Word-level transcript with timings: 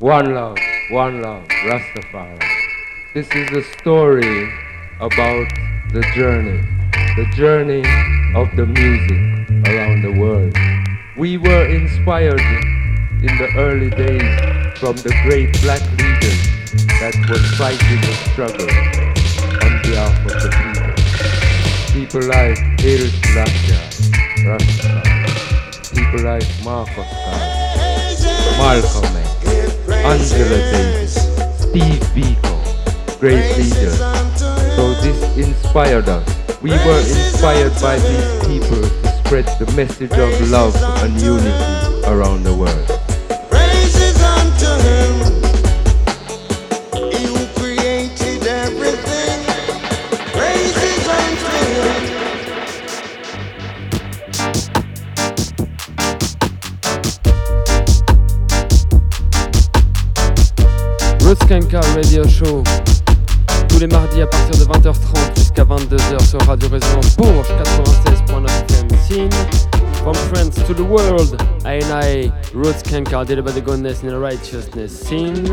One 0.00 0.32
love, 0.32 0.56
one 0.92 1.22
love, 1.22 1.48
Rastafari. 1.66 2.38
This 3.14 3.28
is 3.32 3.50
a 3.50 3.64
story 3.80 4.48
about 5.00 5.48
the 5.90 6.06
journey, 6.14 6.60
the 7.16 7.26
journey 7.34 7.82
of 8.36 8.46
the 8.54 8.64
music 8.64 9.66
around 9.66 10.02
the 10.02 10.12
world. 10.20 10.56
We 11.16 11.36
were 11.36 11.66
inspired 11.66 12.38
in 12.38 13.38
the 13.38 13.50
early 13.56 13.90
days 13.90 14.78
from 14.78 14.94
the 14.98 15.12
great 15.24 15.60
black 15.62 15.82
leaders 15.98 16.46
that 17.00 17.16
were 17.28 17.42
fighting 17.58 18.00
the 18.00 18.14
struggle 18.30 18.70
on 19.66 19.82
behalf 19.82 20.14
of 20.26 20.34
the 20.44 20.50
people. 20.62 20.94
People 21.92 22.22
like 22.28 22.56
Haile 22.78 23.10
Selassie, 23.26 23.74
Rastafari. 24.46 25.16
People 25.92 26.22
like 26.22 26.46
Marcus 26.62 26.94
Garvey, 26.94 27.82
Malcolm 28.58 29.16
X. 29.16 29.27
Angela 30.08 30.56
Davis, 30.72 31.14
Steve 31.60 32.00
Biko, 32.16 33.20
great 33.20 33.58
leaders. 33.58 33.98
So 34.74 34.94
this 35.02 35.36
inspired 35.36 36.08
us. 36.08 36.26
We 36.62 36.70
were 36.70 37.00
inspired 37.00 37.74
by 37.82 37.98
these 37.98 38.46
people 38.46 38.88
to 38.88 39.08
spread 39.18 39.44
the 39.58 39.70
message 39.76 40.12
of 40.12 40.50
love 40.50 40.74
and 41.04 41.12
unity 41.20 42.06
around 42.06 42.44
the 42.44 42.56
world. 42.56 42.97
Radio 66.48 66.70
Résonance 66.70 67.14
Bourges 67.14 67.50
96.9 67.50 68.46
FM 68.68 68.88
From 70.02 70.14
France 70.14 70.54
to 70.66 70.72
the 70.72 70.82
world 70.82 71.36
I 71.66 71.74
and 71.74 71.92
I 71.92 72.32
Roots 72.54 72.82
did 73.26 73.38
about 73.38 73.52
the 73.52 73.60
goodness 73.60 74.00
and 74.00 74.08
the 74.12 74.18
righteousness 74.18 74.98
scene 74.98 75.44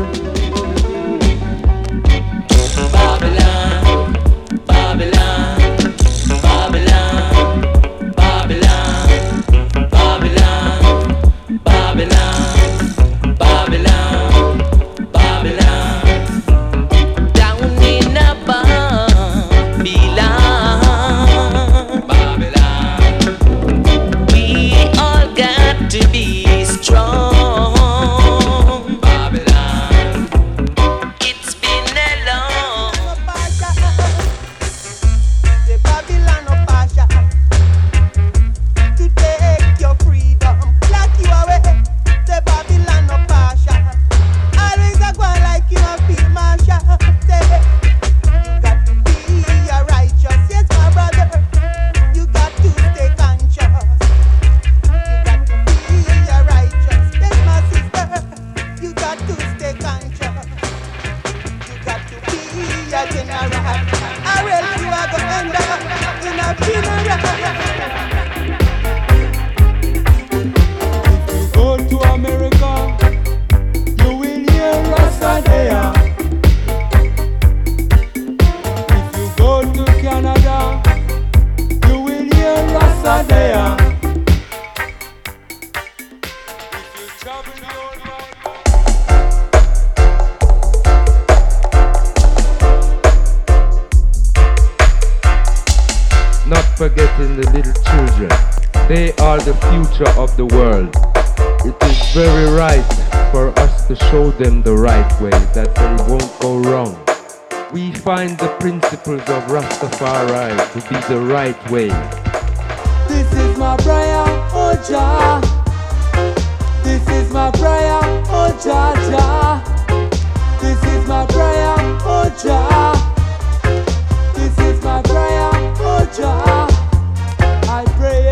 show 103.96 104.30
them 104.30 104.62
the 104.62 104.74
right 104.74 105.20
way, 105.20 105.30
that 105.30 105.74
they 105.74 105.96
won't 106.08 106.40
go 106.40 106.58
wrong. 106.58 106.96
We 107.72 107.92
find 107.92 108.38
the 108.38 108.48
principles 108.60 109.20
of 109.22 109.42
Rastafari 109.48 110.56
to 110.72 110.80
be 110.88 110.96
the 111.12 111.20
right 111.20 111.70
way. 111.70 111.88
This 113.08 113.32
is 113.32 113.58
my 113.58 113.76
prayer, 113.78 114.24
oh 114.54 114.74
Jah. 114.88 115.40
This 116.84 117.06
is 117.08 117.32
my 117.32 117.50
prayer, 117.50 118.00
oh 118.30 118.50
Jah 118.62 118.94
Jah. 119.10 119.62
This 120.60 120.82
is 120.94 121.08
my 121.08 121.26
prayer, 121.26 121.74
oh 122.04 122.30
Jah. 122.42 122.94
This 124.34 124.58
is 124.58 124.82
my 124.84 125.02
prayer, 125.02 125.50
oh 125.80 126.08
Jah. 126.16 126.66
I 127.68 127.84
pray 127.98 128.25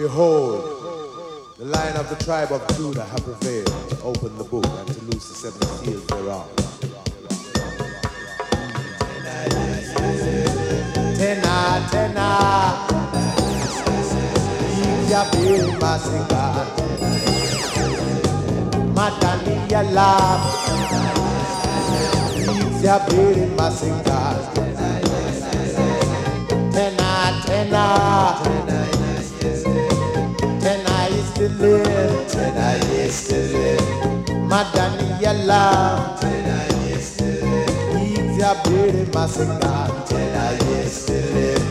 Behold, 0.00 0.62
the 1.58 1.66
lion 1.66 1.94
of 1.98 2.08
the 2.08 2.16
tribe 2.24 2.50
of 2.52 2.66
Judah 2.78 3.04
hath 3.04 3.22
prevailed. 3.22 3.66
To 3.90 4.02
open 4.02 4.34
the 4.38 4.44
book 4.44 4.64
and 4.64 4.88
to 4.88 5.04
loose 5.04 5.28
the 5.28 5.34
seven 5.34 5.60
seals 5.60 6.06
thereof. 6.06 6.48
Tena, 11.18 11.84
tena, 11.92 12.28
Yabe 15.10 15.78
Masinga, 15.82 16.44
Madani 18.96 19.68
Yalam, 19.68 20.40
Yabe 22.80 23.54
Masinga, 23.54 24.20
Tena, 26.72 27.42
tena, 27.44 28.42
tena 28.42 28.99
to 31.40 31.48
live, 31.48 32.28
tena 32.28 32.68
is 33.00 33.28
to 33.28 33.36
live, 33.56 33.80
Madani 34.44 35.08
Yalam, 35.24 36.18
tena 36.20 36.58
is 36.92 37.16
to 37.16 37.24
live, 37.24 38.36
Yabe 38.36 39.06
Masinga, 39.14 39.88
tena 40.04 40.44
is 40.84 41.06
to 41.06 41.16
live, 41.32 41.64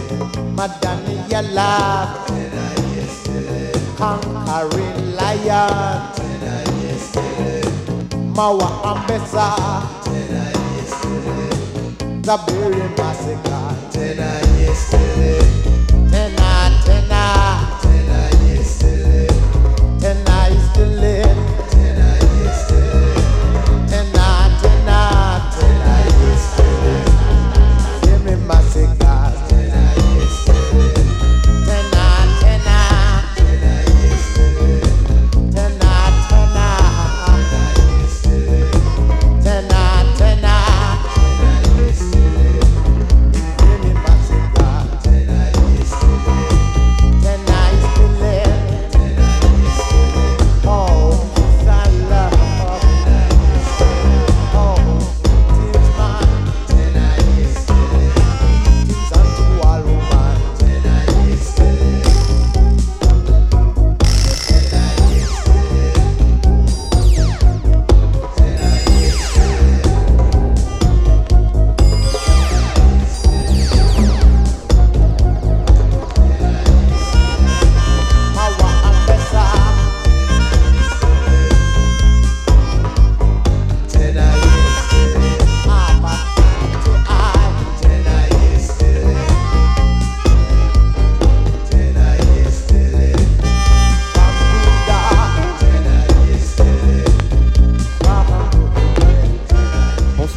Madani 0.58 1.18
Yalam, 1.30 2.08
tena 2.26 2.66
is 2.98 3.14
to 3.26 3.32
live, 3.46 3.96
conquering 3.96 5.14
lion, 5.14 6.02
tena 6.18 6.56
is 6.90 7.12
to 7.12 7.22
live, 7.38 7.78
Mawa 8.34 8.70
Ambessa, 8.90 9.54
tena 10.02 10.46
is 10.82 10.92
to 11.02 11.14
live, 11.30 11.62
Zabiri 12.26 12.86
Masinga, 12.98 13.60
tena 13.94 14.30
is 14.66 14.82
to 14.90 14.98
live, 14.98 15.69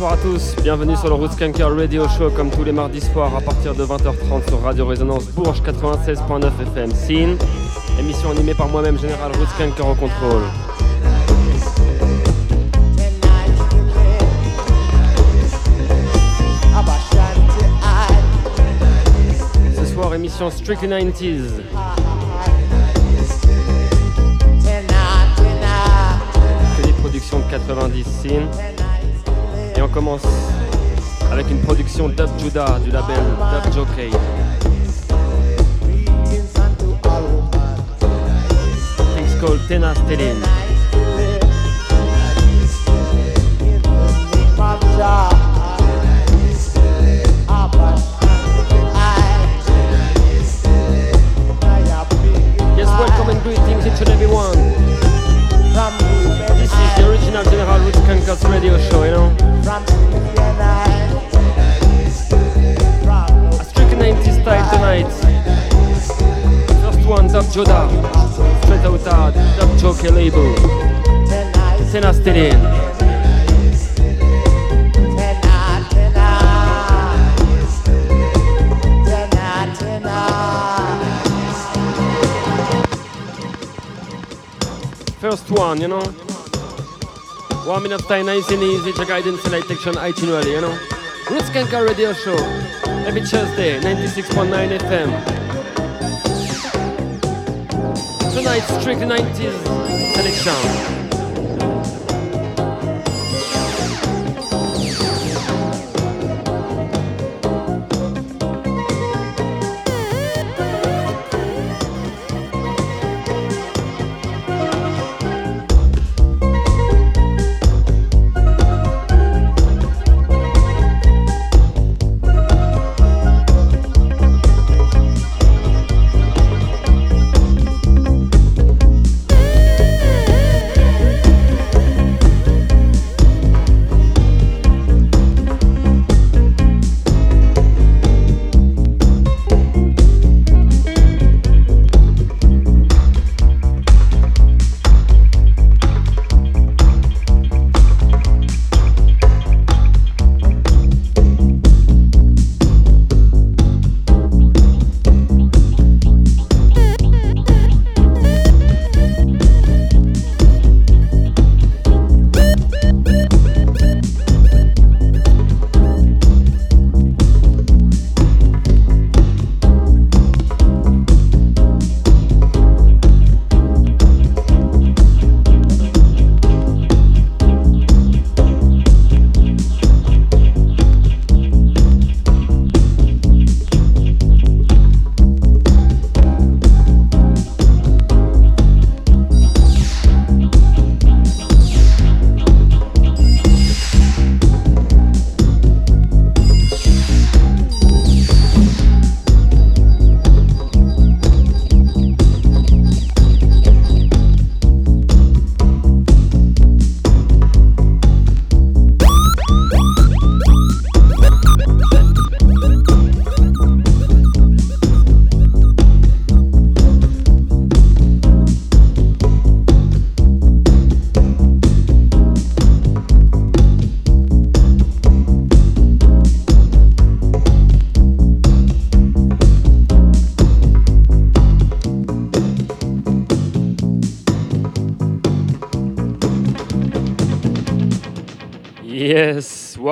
bonsoir 0.03 0.19
à 0.19 0.23
tous, 0.25 0.57
bienvenue 0.61 0.97
sur 0.97 1.07
le 1.07 1.15
Rootskanker 1.15 1.77
Radio 1.77 2.09
Show 2.09 2.31
comme 2.31 2.51
tous 2.51 2.65
les 2.65 2.73
mardis 2.73 3.01
soirs 3.01 3.37
à 3.37 3.41
partir 3.41 3.73
de 3.73 3.85
20h30 3.85 4.49
sur 4.49 4.61
Radio 4.61 4.85
Résonance 4.85 5.27
Bourges 5.27 5.63
96.9 5.63 6.51
FM 6.73 6.91
Scene. 6.91 7.37
Émission 8.01 8.33
animée 8.33 8.55
par 8.55 8.67
moi-même, 8.69 8.99
Général 8.99 9.31
Rootskanker 9.39 9.87
au 9.87 9.95
contrôle. 9.95 10.43
Ce 19.77 19.87
soir, 19.95 20.13
émission 20.17 20.51
Strictly 20.51 20.89
90s. 20.89 21.43
Que 26.77 26.87
des 26.89 26.93
productions 26.95 27.39
de 27.39 27.51
90 27.53 28.05
scene. 28.05 28.49
On 29.83 29.89
commence 29.89 30.23
avec 31.33 31.51
une 31.51 31.59
production 31.59 32.09
Dub 32.09 32.31
Judah 32.39 32.79
du 32.85 32.91
label 32.93 33.17
Dub 33.53 33.73
Jockey. 33.75 34.11
Things 39.17 39.35
called 39.41 39.61
Tena 39.69 39.93
Stelin. 39.95 40.37
Yes, 52.77 52.89
welcome 52.89 53.31
and 53.31 53.43
greetings 53.43 53.87
each 53.87 54.01
and 54.01 54.11
everyone. 54.11 54.57
This 56.55 56.71
is 56.71 56.95
the 56.97 57.11
original 57.11 57.43
General 57.45 57.79
Roots 57.81 57.99
Kankers 58.01 58.45
radio 58.49 58.79
show, 58.89 59.03
First 67.53 67.69
one, 67.69 67.89
Dub 67.93 67.93
Judah. 67.93 68.63
Straight 68.63 69.13
out 69.13 69.37
of 69.37 69.59
Dub 69.59 69.79
Jockey 69.79 70.09
label. 70.09 70.55
Tena 71.93 72.15
Stelin. 72.15 72.59
First 85.21 85.51
one, 85.51 85.81
you 85.81 85.89
know. 85.89 86.03
Warming 87.67 87.93
up 87.93 88.01
time 88.09 88.27
nice 88.27 88.51
and 88.51 88.63
easy, 88.63 88.93
the 88.93 89.05
guidance 89.07 89.43
selection 89.43 89.99
itinerary, 89.99 90.53
you 90.53 90.61
know. 90.63 90.79
Roots 91.31 91.51
Kanka 91.51 91.83
Radio 91.85 92.15
Show. 92.15 92.37
Every 93.07 93.21
Tuesday, 93.21 93.79
96.9 93.81 94.79
FM. 94.79 95.42
Tonight, 98.53 98.81
strictly 98.83 99.07
90s 99.07 100.15
selection. 100.15 101.02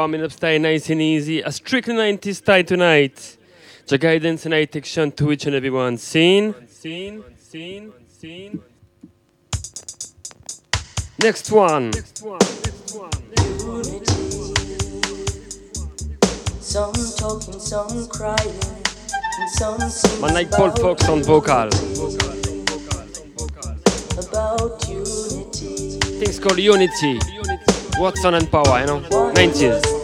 Warming 0.01 0.23
up 0.23 0.33
style 0.33 0.59
nice 0.59 0.89
and 0.89 1.03
easy. 1.03 1.43
A 1.43 1.53
strictly 1.53 1.93
90s 1.93 2.37
style 2.37 2.65
tonight. 2.65 3.37
The 3.87 3.99
guidance 3.99 4.47
and 4.47 4.55
action 4.55 5.13
to 5.13 5.31
each 5.31 5.45
and 5.45 5.55
everyone. 5.55 5.99
Scene, 5.99 6.55
scene, 6.69 7.23
scene, 7.37 7.93
scene. 8.09 8.63
Next 11.23 11.53
one. 11.53 11.93
Some 16.73 16.95
talking, 17.19 17.61
some 17.61 18.09
crying, 18.09 18.61
and 19.39 19.51
some 19.59 19.81
sing 19.81 20.21
Man 20.23 20.33
like 20.33 20.51
Paul 20.51 20.71
Fox 20.71 21.07
on 21.11 21.23
vocal. 21.25 21.69
about 24.25 24.89
unity. 24.89 25.99
Things 26.21 26.39
called 26.39 26.59
Unity. 26.59 27.19
Watson 28.01 28.33
and 28.33 28.51
Power, 28.51 28.81
you 28.81 28.87
know? 28.87 29.01
90s. 29.35 30.00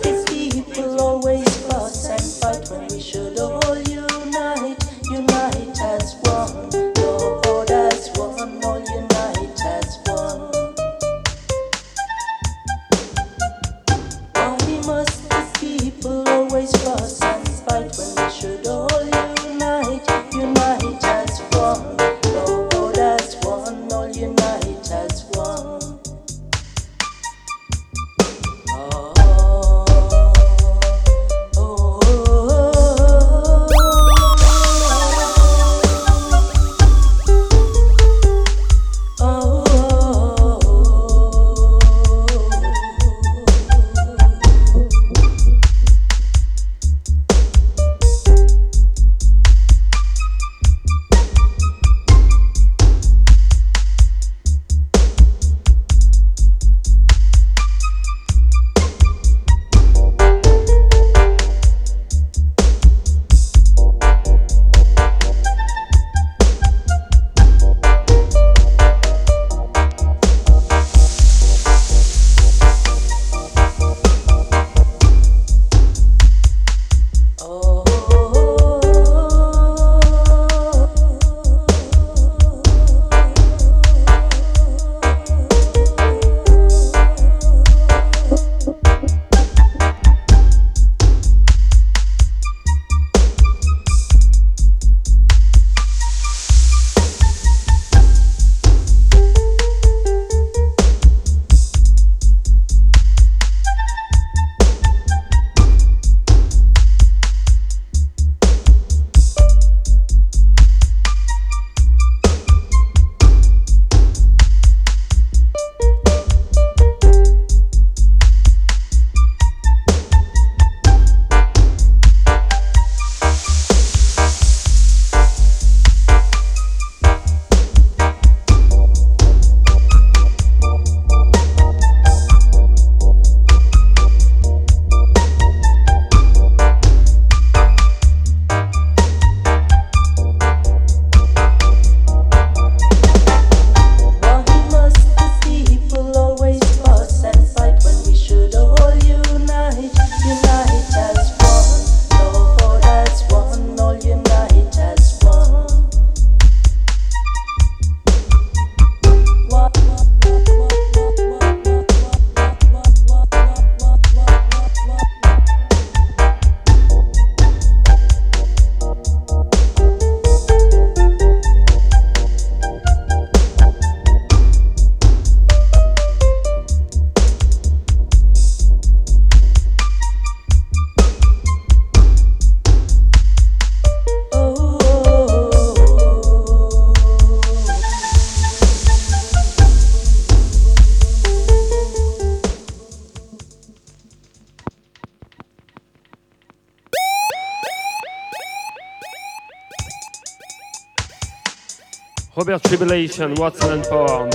What's 203.07 203.39
Watson 203.39 203.73
and 203.73 203.85
Power. 203.85 204.26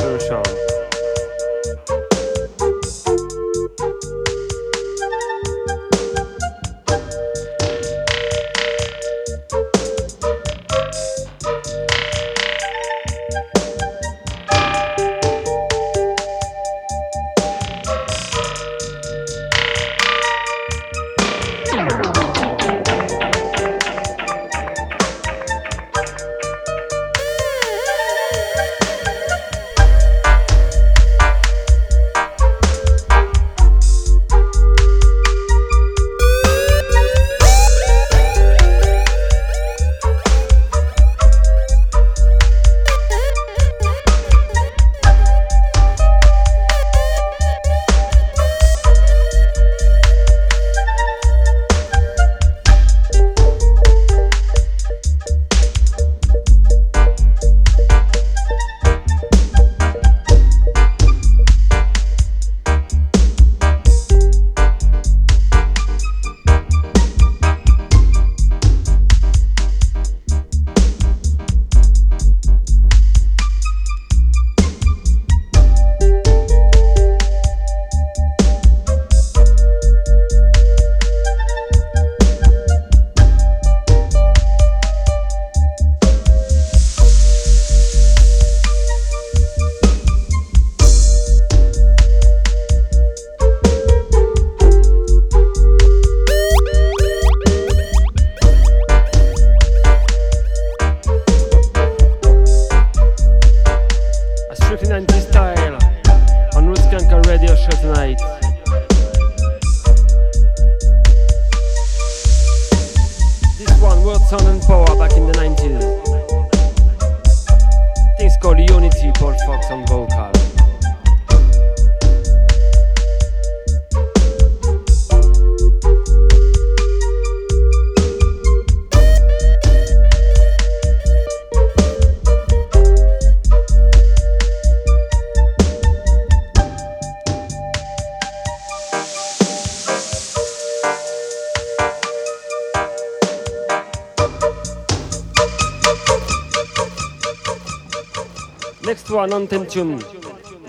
Şu 149.21 149.25
an 149.25 149.31
Anthem 149.31 149.67
Tune 149.67 149.97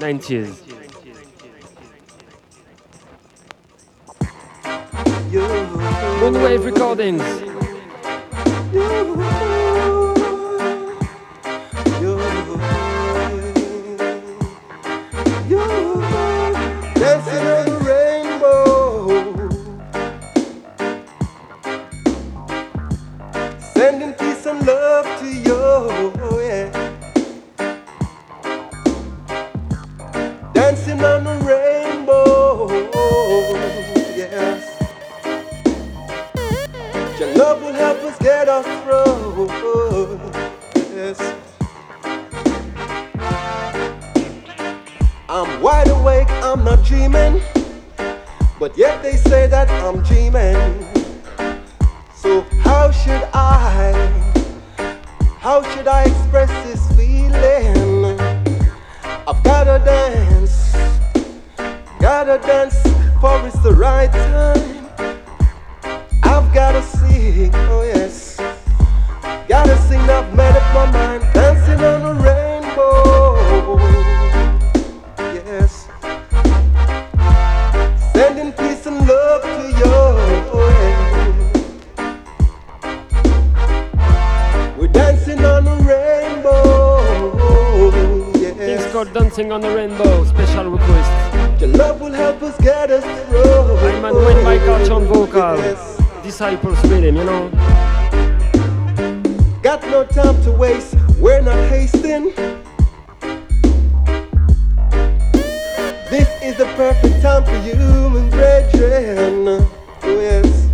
90s. 0.00 0.72
I'm 92.45 94.15
doing 94.15 94.43
my 94.43 94.59
catch 94.59 94.91
on 94.91 95.05
vocal. 95.05 95.57
Disciples 96.25 96.83
rhythm, 96.89 97.17
you 97.17 97.25
know. 97.25 97.49
Got 99.63 99.83
no 99.85 100.05
time 100.05 100.43
to 100.43 100.50
waste, 100.50 100.97
we're 101.21 101.41
not 101.41 101.57
hasting. 101.69 102.35
This 106.11 106.28
is 106.43 106.57
the 106.57 106.67
perfect 106.75 107.23
time 107.23 107.45
for 107.45 107.57
human 107.61 108.28
brethren. 108.31 109.47
Oh, 110.02 110.21
yes. 110.21 110.69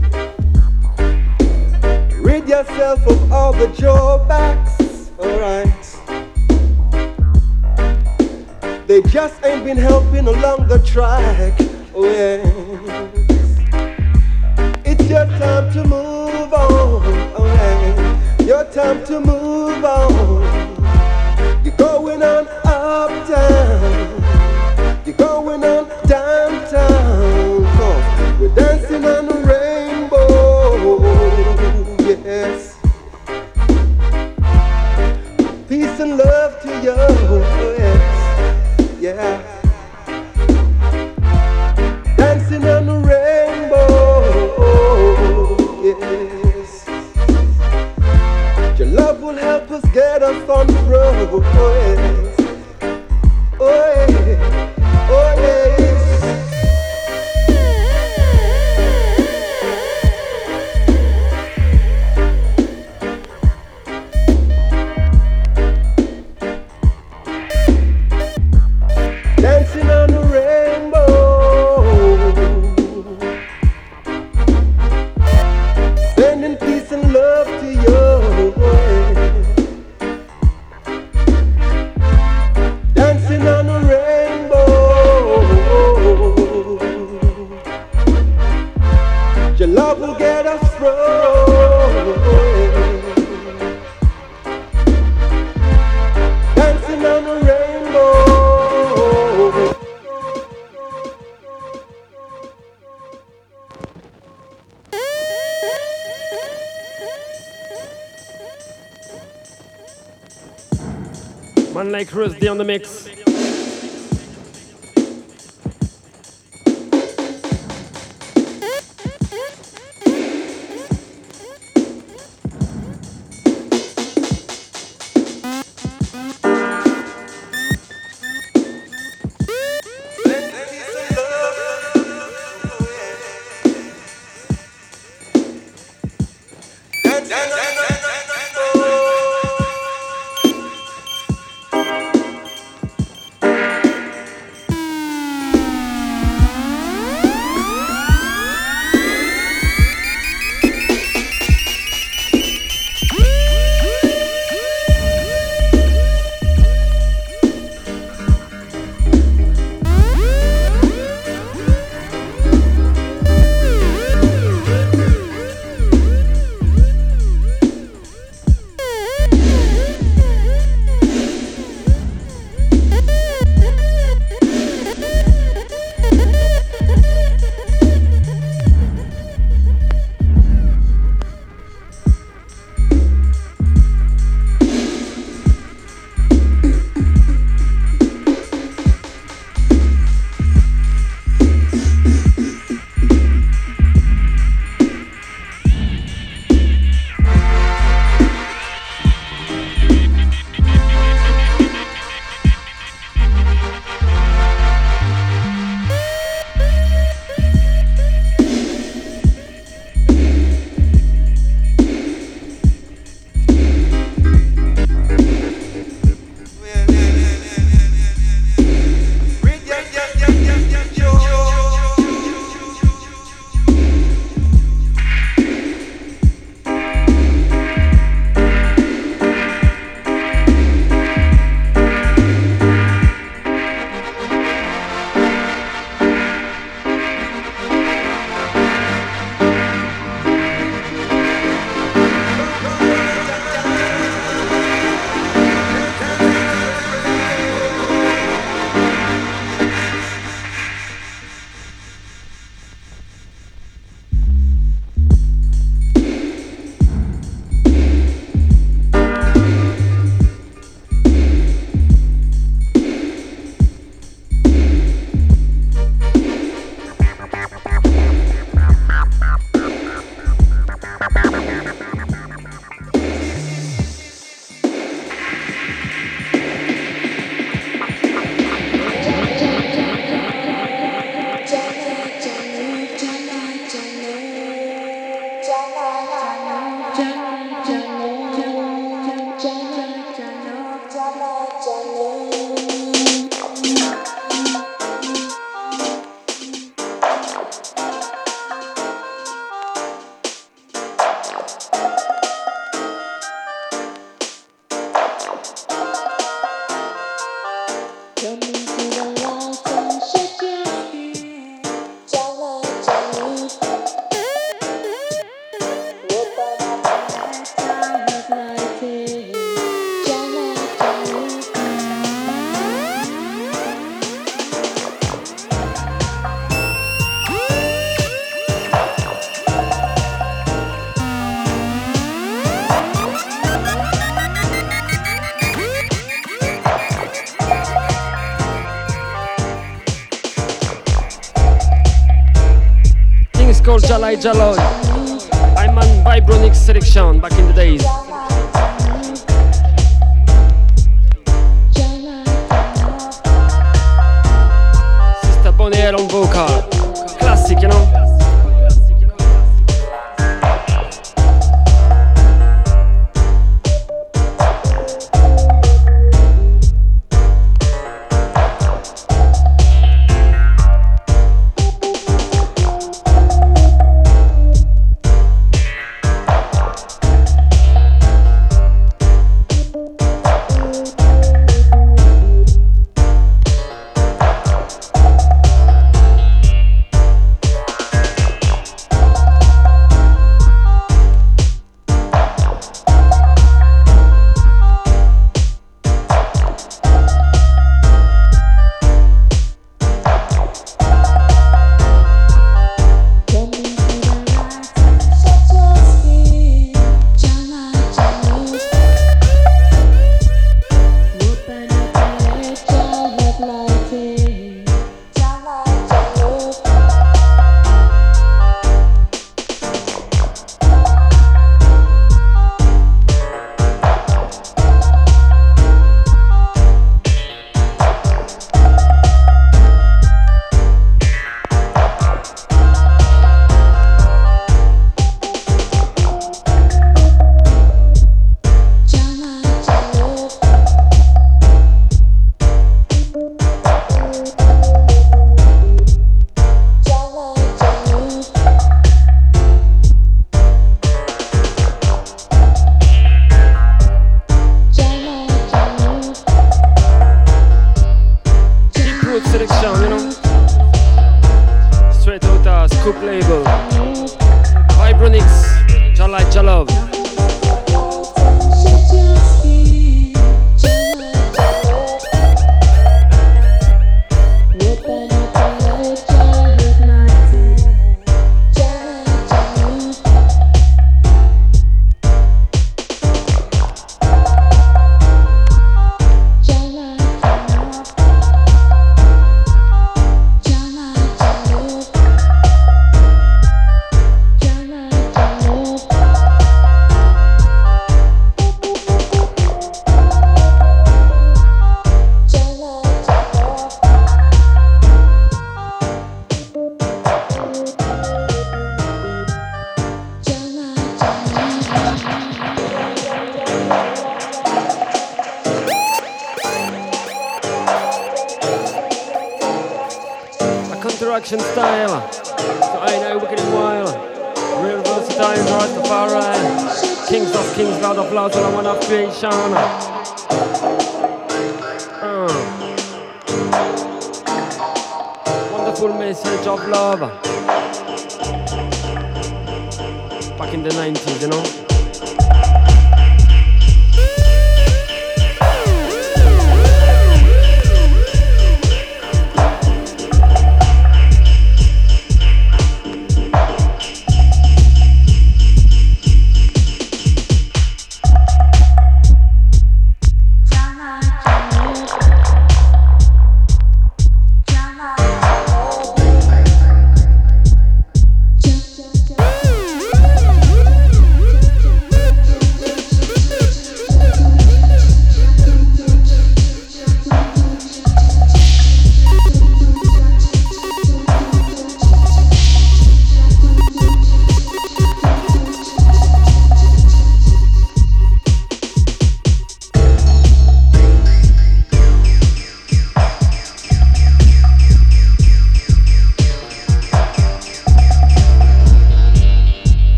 Rid 2.14 2.48
yourself 2.48 3.06
of 3.06 3.30
all 3.30 3.52
the 3.52 3.68
drawbacks. 3.76 5.10
Alright. 5.18 5.77
They 8.88 9.02
just 9.02 9.44
ain't 9.44 9.66
been 9.66 9.76
helping 9.76 10.26
along 10.26 10.66
the 10.66 10.78
track. 10.78 11.52
Oh, 11.94 12.06
yeah. 12.06 12.40
It's 14.82 15.04
your 15.10 15.26
time 15.26 15.70
to 15.74 15.84
move 15.84 16.54
on. 16.54 17.02
Oh, 17.36 17.44
yeah. 17.44 18.44
Your 18.46 18.64
time 18.72 19.04
to 19.04 19.20
move 19.20 19.84
on. 19.84 20.42
You're 21.62 21.76
going 21.76 22.22
on 22.22 22.48
uptown. 22.64 24.22
You're 25.04 25.16
going 25.16 25.62
on 25.64 25.86
downtown. 26.06 27.66
Oh, 27.84 28.38
we're 28.40 28.54
dancing 28.54 29.04
on 29.04 29.26
the 29.26 29.34
rainbow. 29.52 30.98
Yes. 32.24 32.78
Peace 35.68 36.00
and 36.00 36.16
love 36.16 36.62
to 36.62 36.70
you. 36.82 37.57
get 49.98 50.22
us 50.22 50.48
on 50.48 50.64
the 50.68 50.74
road. 50.82 51.28
Oh, 51.32 51.74
yes. 51.74 52.36
Oh, 53.58 53.68
yeah. 53.68 53.97
Like 111.98 112.14
Rusty 112.14 112.46
on 112.46 112.58
the 112.58 112.64
mix. 112.64 113.08
Jalai 343.76 344.16
Jaloi. 344.16 344.56
I'm 345.56 345.76
on 345.76 346.04
Vibronic 346.04 346.54
selection 346.54 347.20
back 347.20 347.32
in 347.32 347.46
the 347.48 347.52
days. 347.52 347.82
Sister 355.22 355.52
Bonnie 355.52 355.78
L 355.78 356.00
on 356.00 356.08
vocal. 356.08 356.62
Classic, 357.18 357.60
you 357.60 357.68
know? 357.68 357.97
production 521.28 521.52
style. 521.52 522.12
So 522.12 522.80
I 522.80 522.98
know 523.00 523.18
wicked 523.18 523.38
and 523.38 523.54
wild. 523.54 523.94
Real 524.64 524.82
versatile, 524.82 525.44
right 525.58 525.74
to 525.74 525.88
far 525.88 526.14
end. 526.16 527.08
Kings 527.08 527.34
of 527.34 527.54
kings, 527.54 527.80
loud 527.82 527.98
of 527.98 528.12
loud, 528.12 528.34
all 528.34 528.44
I 528.44 528.54
wanna 528.54 528.80
creation. 528.86 529.30
Uh. 532.00 532.28
Wonderful 535.52 535.88
message 535.98 536.46
of 536.46 536.66
love. 536.68 537.00
Back 540.38 540.54
in 540.54 540.62
the 540.62 540.70
90s, 540.70 541.20
you 541.20 541.28
know. 541.28 541.67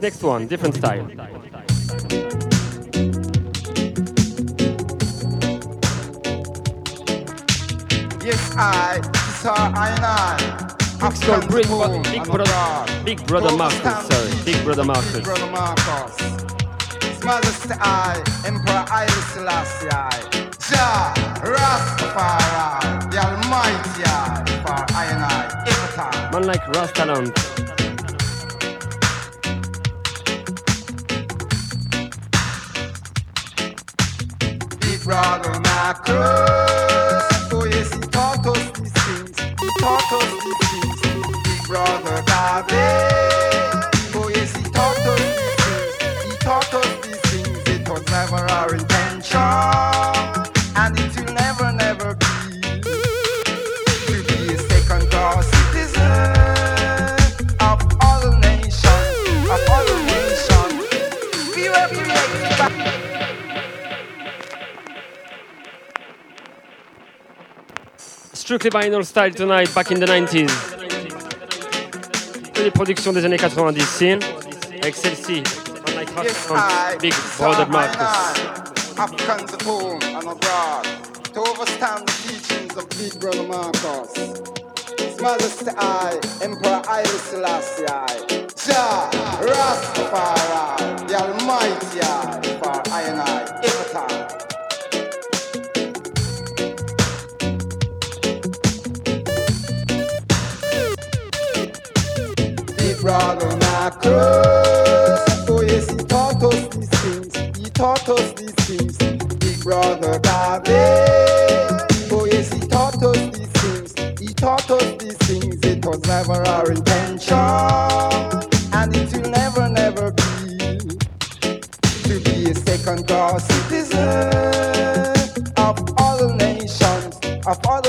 Next 0.00 0.22
one, 0.22 0.46
different 0.46 0.74
style. 0.74 1.06
Yes, 8.24 8.54
I, 8.56 9.00
sir, 9.40 9.50
I 9.50 9.90
and 9.94 10.04
I. 10.04 10.74
It's 11.10 11.24
called 11.24 11.48
Big, 11.48 12.12
Big 12.12 12.24
Brother, 12.24 13.04
Big 13.04 13.26
Brother 13.26 13.56
Marcus, 13.56 14.06
sorry, 14.08 14.44
Big 14.44 14.64
Brother 14.64 14.84
Marcus. 14.84 15.12
Big 15.12 15.24
Brother 15.24 15.50
Marcus. 15.50 16.20
His 17.04 17.24
Majesty 17.24 17.74
I, 17.80 18.22
Emperor 18.46 18.84
Haile 18.88 19.22
Selassie 19.34 19.88
I. 19.90 20.47
Jah, 20.68 21.14
Rastafari, 21.42 23.10
the 23.10 23.18
Almighty 23.18 24.02
for 24.62 24.80
I 24.94 25.06
and 25.12 25.24
I, 25.24 25.64
every 25.66 25.90
time. 25.96 26.32
Man 26.32 26.42
like 26.46 26.62
Rastaland. 26.72 27.32
brother 35.08 35.58
Marcus. 35.60 36.12
Oh 37.50 37.64
yes, 37.64 37.94
he 37.94 38.00
taught 38.00 38.46
us 38.46 38.70
these 38.78 38.92
things. 38.92 39.40
He 39.40 39.68
taught 39.80 40.12
us 40.12 40.44
these 40.44 41.00
things. 41.00 41.30
Big 41.44 41.66
brother 41.66 42.22
David. 42.68 43.47
Vinyl 68.66 69.04
Style 69.04 69.32
Tonight, 69.32 69.72
Back 69.74 69.92
in 69.92 70.00
the 70.00 70.06
90s. 70.06 70.50
Les 72.62 72.70
productions 72.70 73.12
des 73.12 73.24
années 73.24 73.38
90 73.38 73.80
ici, 73.80 74.18
avec 74.82 74.96
celle-ci, 74.96 75.42
Big 77.00 77.14
Brother 77.38 77.68
Marcus. 77.68 77.98
Africans 78.98 79.58
Brother, 103.00 103.46
on 103.48 103.62
our. 103.62 103.92
Oh 105.48 105.62
yes, 105.62 105.90
he 105.90 105.96
taught 105.98 106.42
us 106.42 106.68
these 106.74 106.88
things. 106.88 107.56
He 107.58 107.70
taught 107.70 108.08
us 108.08 108.32
these 108.32 108.54
things. 108.66 108.98
Big 109.38 109.62
brother 109.62 110.18
Babel. 110.20 110.72
Oh 112.12 112.26
yes, 112.26 112.52
he 112.52 112.60
taught 112.68 113.02
us 113.02 113.18
these 113.36 113.48
things. 113.62 114.20
He 114.20 114.34
taught 114.34 114.70
us 114.70 114.96
these 115.02 115.16
things. 115.18 115.60
It 115.64 115.84
was 115.86 116.00
never 116.06 116.42
our 116.48 116.70
intention, 116.72 117.38
and 118.74 118.96
it 118.96 119.12
will 119.14 119.30
never, 119.30 119.68
never 119.68 120.10
be 120.12 120.98
to 122.08 122.20
be 122.20 122.50
a 122.50 122.54
second-class 122.54 123.46
citizen 123.68 125.52
of 125.56 125.78
all 125.98 126.28
nations, 126.34 127.18
of 127.46 127.58
all 127.66 127.82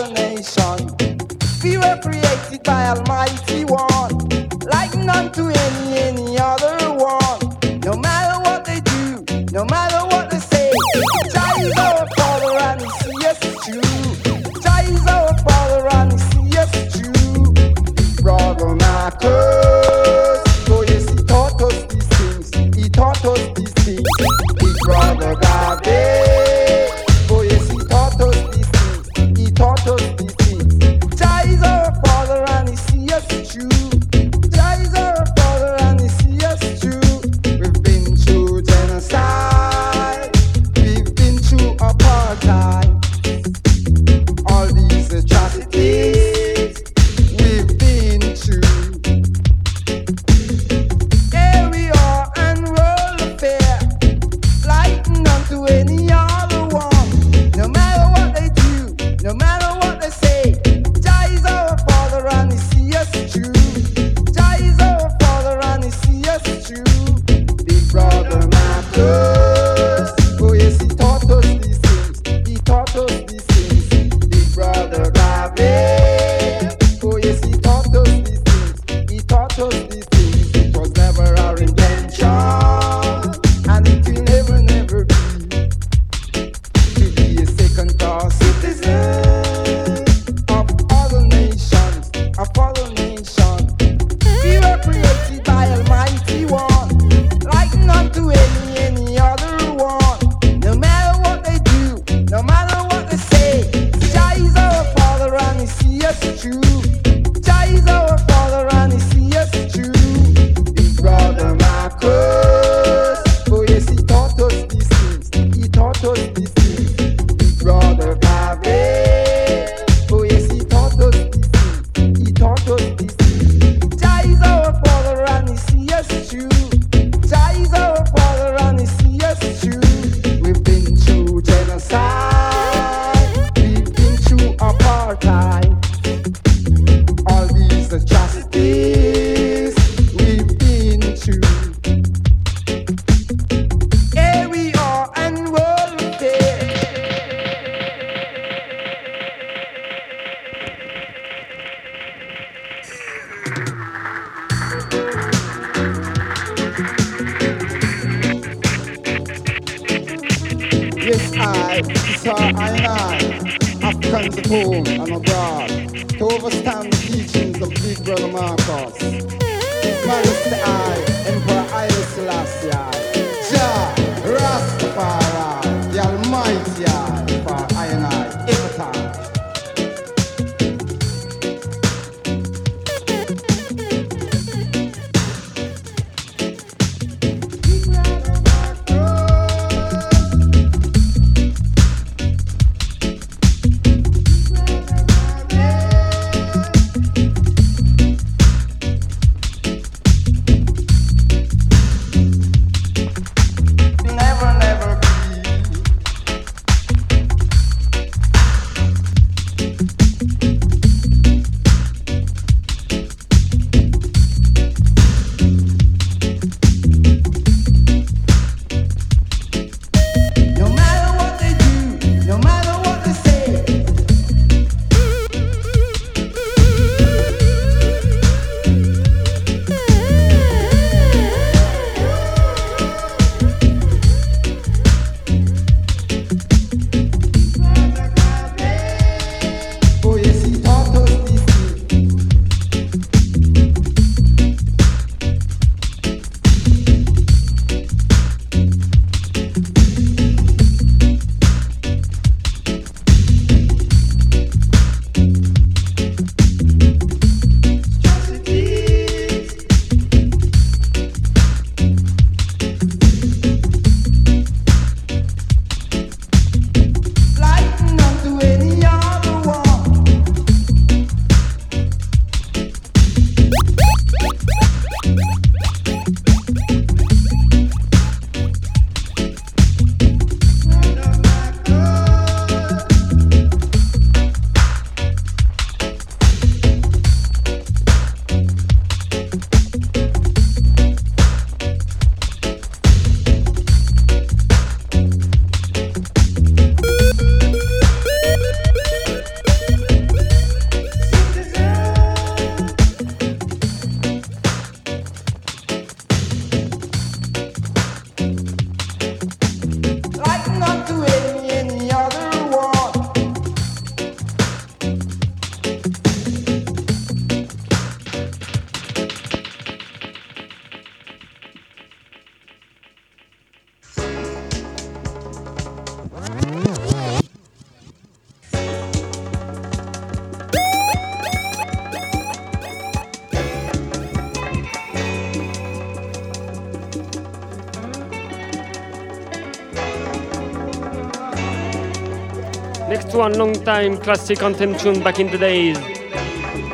time 343.69 343.95
classic 343.99 344.41
anthem 344.41 344.75
tune 344.75 344.99
back 345.03 345.19
in 345.19 345.27
the 345.27 345.37
days. 345.37 345.77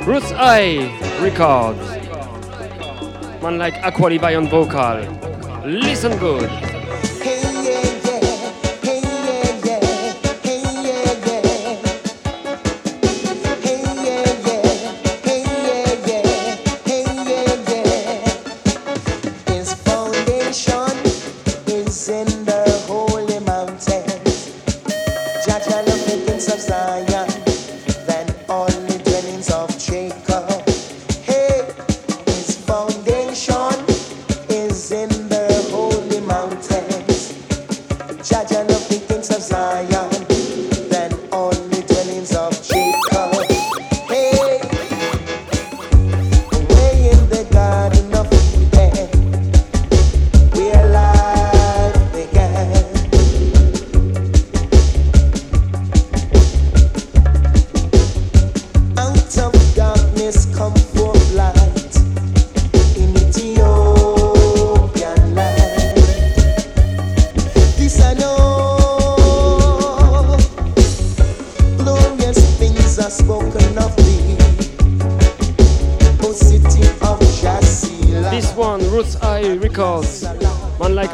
Bruce 0.05 0.31
I. 0.33 0.87
Records. 1.21 1.85
Man 3.43 3.57
like 3.57 3.73
Aqualibi 3.83 4.37
on 4.37 4.47
vocal. 4.47 5.03
Listen 5.65 6.17
good. 6.19 6.64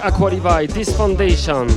Aqualivai, 0.02 0.68
this 0.68 0.96
foundation. 0.98 1.68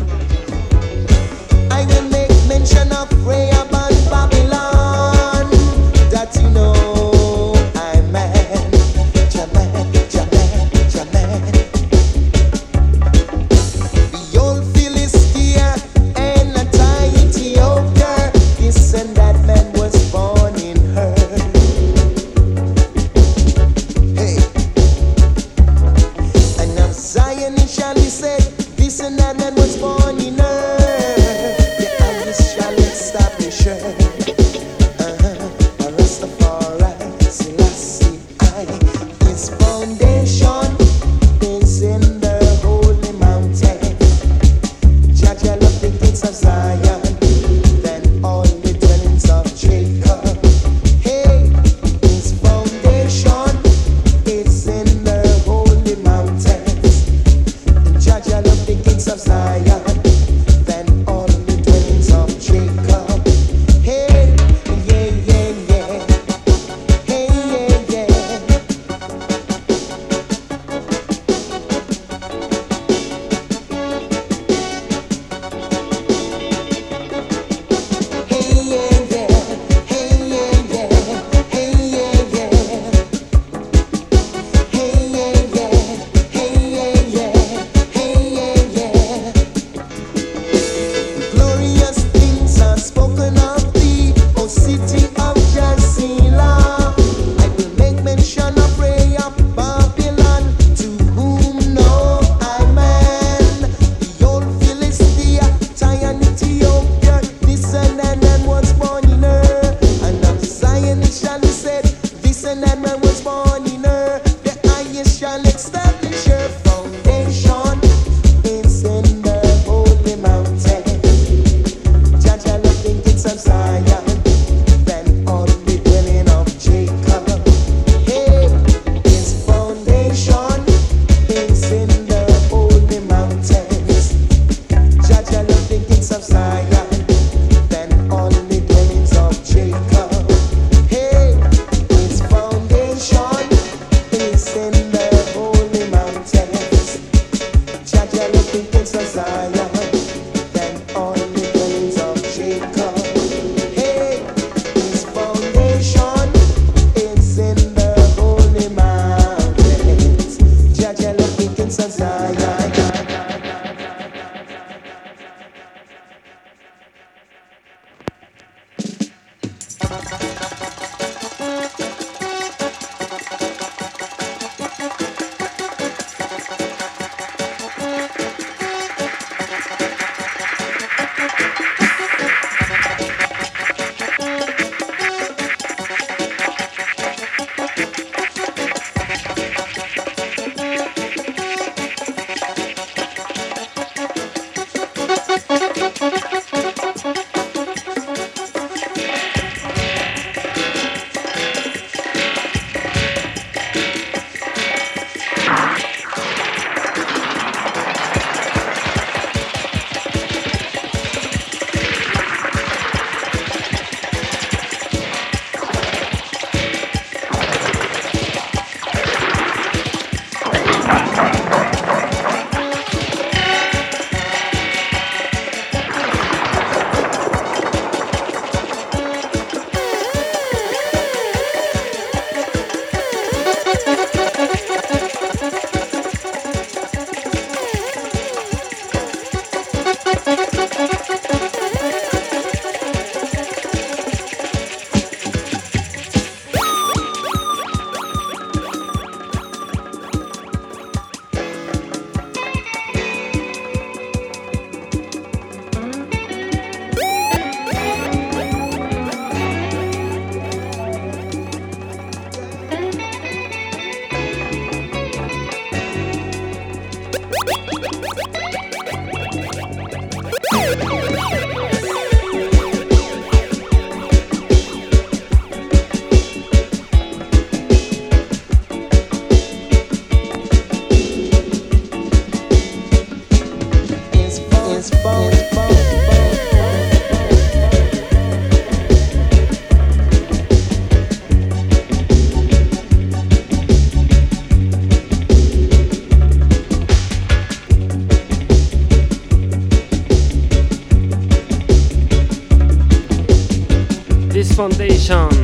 foundation. 304.68 305.43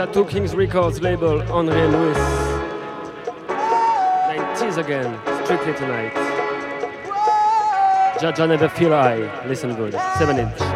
Tattoo 0.00 0.24
Kings 0.24 0.54
Records 0.54 1.02
label, 1.02 1.42
Henri 1.52 1.86
Louis. 1.88 2.16
90s 4.30 4.78
again, 4.78 5.20
strictly 5.44 5.74
tonight. 5.74 6.14
Jaja 8.18 8.48
Never 8.48 8.70
Feel 8.70 8.94
I, 8.94 9.46
listen 9.46 9.74
good, 9.74 9.92
7 10.16 10.38
inch. 10.38 10.69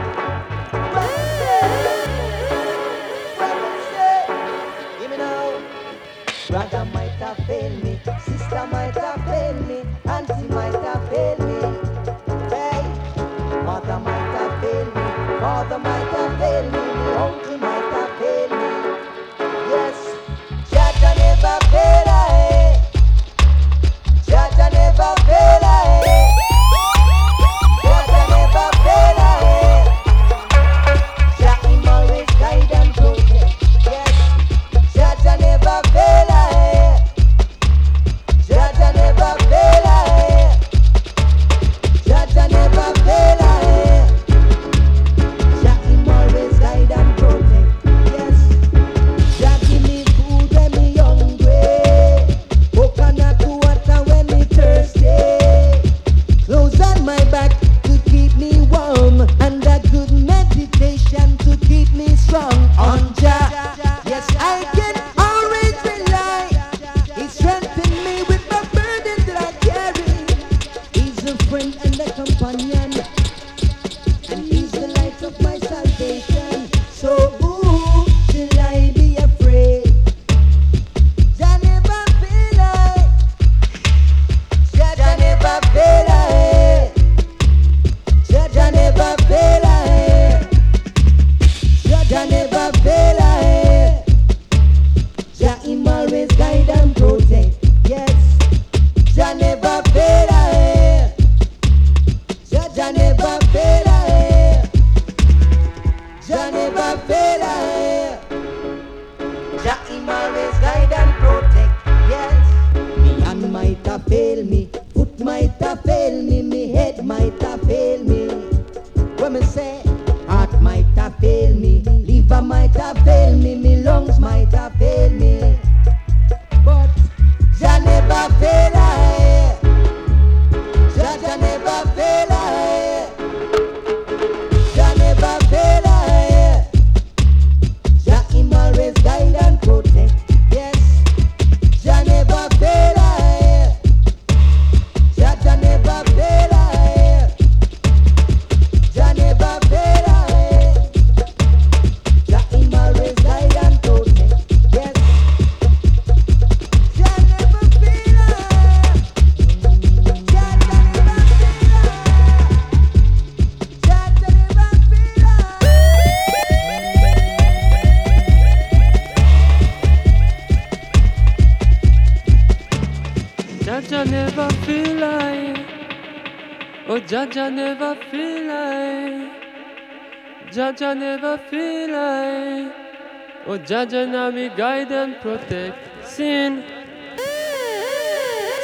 Jajanami, 183.65 184.55
guide 184.55 184.93
and 184.93 185.17
protect. 185.23 185.79
Sin. 186.07 186.63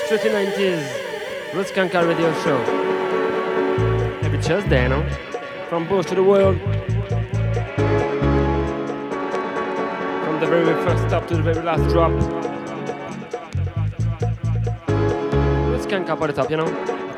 Strictly 0.04 0.30
90s. 0.30 1.54
Roots 1.54 1.70
Skankers 1.70 2.06
Radio 2.06 2.30
Show. 2.42 2.58
Every 4.22 4.38
Tuesday, 4.42 4.88
no? 4.88 5.02
From 5.70 5.88
Bush 5.88 6.06
to 6.06 6.14
the 6.16 6.22
world. 6.22 6.58
From 10.24 10.38
the 10.38 10.46
very 10.46 10.74
first 10.84 11.08
stop 11.08 11.26
to 11.28 11.36
the 11.36 11.42
very 11.42 11.62
last 11.62 11.88
drop. 11.90 12.12
Roots 15.70 15.86
Skankers 15.86 16.20
at 16.20 16.26
the 16.26 16.32
top, 16.34 16.50
you 16.50 16.58
know? 16.58 17.09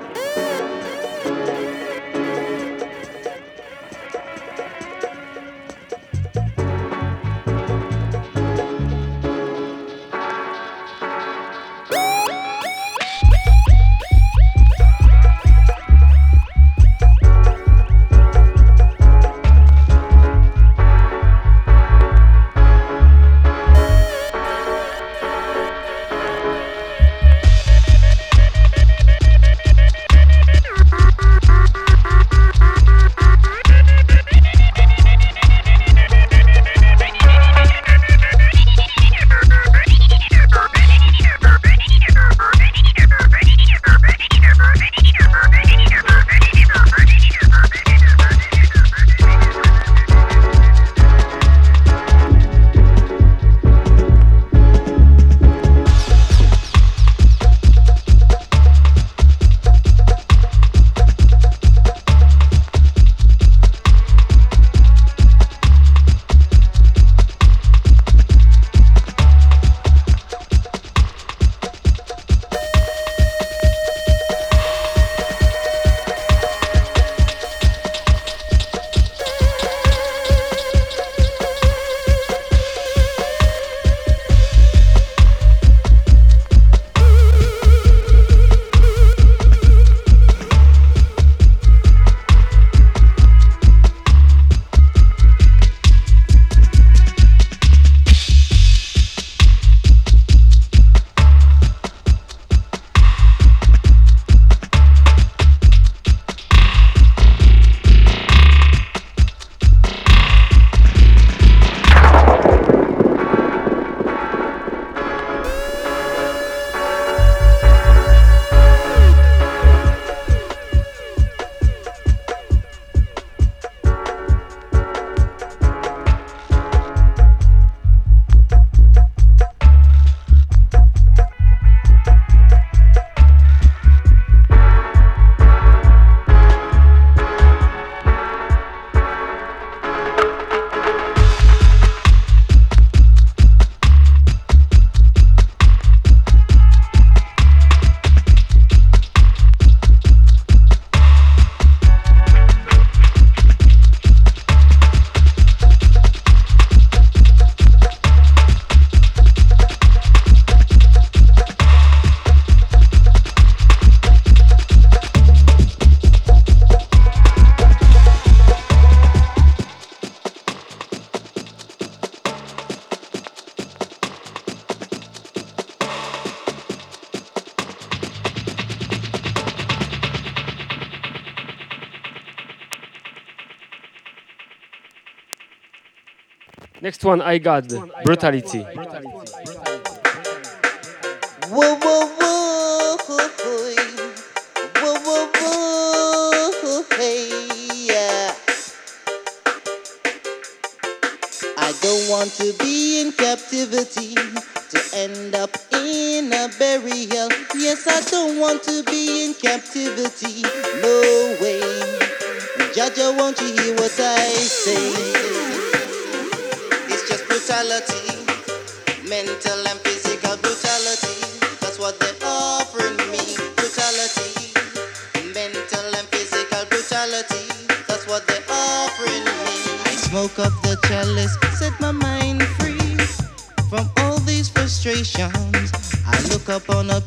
Next 187.03 187.09
one 187.09 187.21
I 187.21 187.39
got 187.39 187.65
Brutality. 188.05 188.65
Set 230.93 231.73
my 231.81 231.91
mind 231.91 232.43
free 232.43 232.97
from 233.71 233.89
all 234.01 234.19
these 234.19 234.51
frustrations. 234.51 235.73
I 236.07 236.21
look 236.29 236.51
up 236.51 236.69
on 236.69 236.91
a 236.91 237.01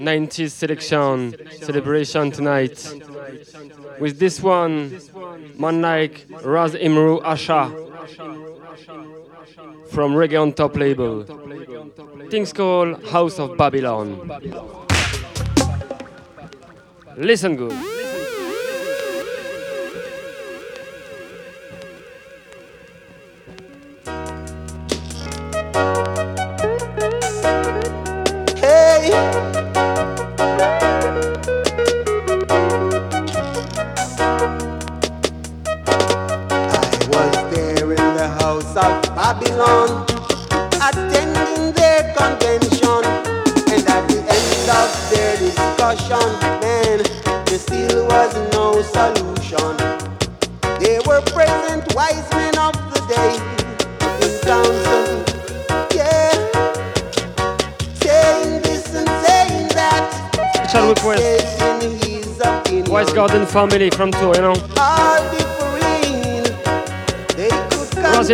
90s 0.00 0.50
selection 0.52 1.36
celebration 1.60 2.30
tonight. 2.30 2.90
With 3.98 4.18
this 4.18 4.40
one, 4.42 4.98
man 5.58 5.82
like 5.82 6.26
Raz 6.42 6.72
Imru 6.74 7.22
Asha 7.22 7.68
from 9.90 10.14
Reggae 10.14 10.40
on 10.40 10.52
Top 10.54 10.74
label. 10.76 11.24
Things 12.30 12.52
called 12.52 13.04
House 13.08 13.38
of 13.38 13.58
Babylon. 13.58 14.30
Listen 17.18 17.56
good. 17.56 17.99
Babylon, 39.60 40.06
attending 40.80 41.72
their 41.72 42.14
convention, 42.16 43.04
and 43.68 43.84
at 43.86 44.08
the 44.08 44.20
end 44.24 44.68
of 44.80 44.88
their 45.10 45.36
discussion, 45.36 46.40
man, 46.62 47.02
there 47.44 47.58
still 47.58 48.06
was 48.06 48.34
no 48.54 48.80
solution. 48.80 49.76
There 50.80 51.00
were 51.06 51.20
present 51.32 51.94
wise 51.94 52.30
men 52.32 52.56
of 52.58 52.72
the 52.94 53.00
day 53.08 53.36
in 54.24 54.32
council, 54.40 55.24
yeah, 55.94 56.32
saying 58.00 58.62
this 58.62 58.94
and 58.94 59.08
saying 59.08 59.68
that. 59.74 60.08
Special 60.54 60.88
request. 60.88 61.56
stating 61.58 61.98
his. 61.98 62.88
Wise 62.88 63.12
Garden 63.12 63.46
family 63.46 63.90
from 63.90 64.10
Tour, 64.12 64.34
you 64.36 64.40
know. 64.42 65.19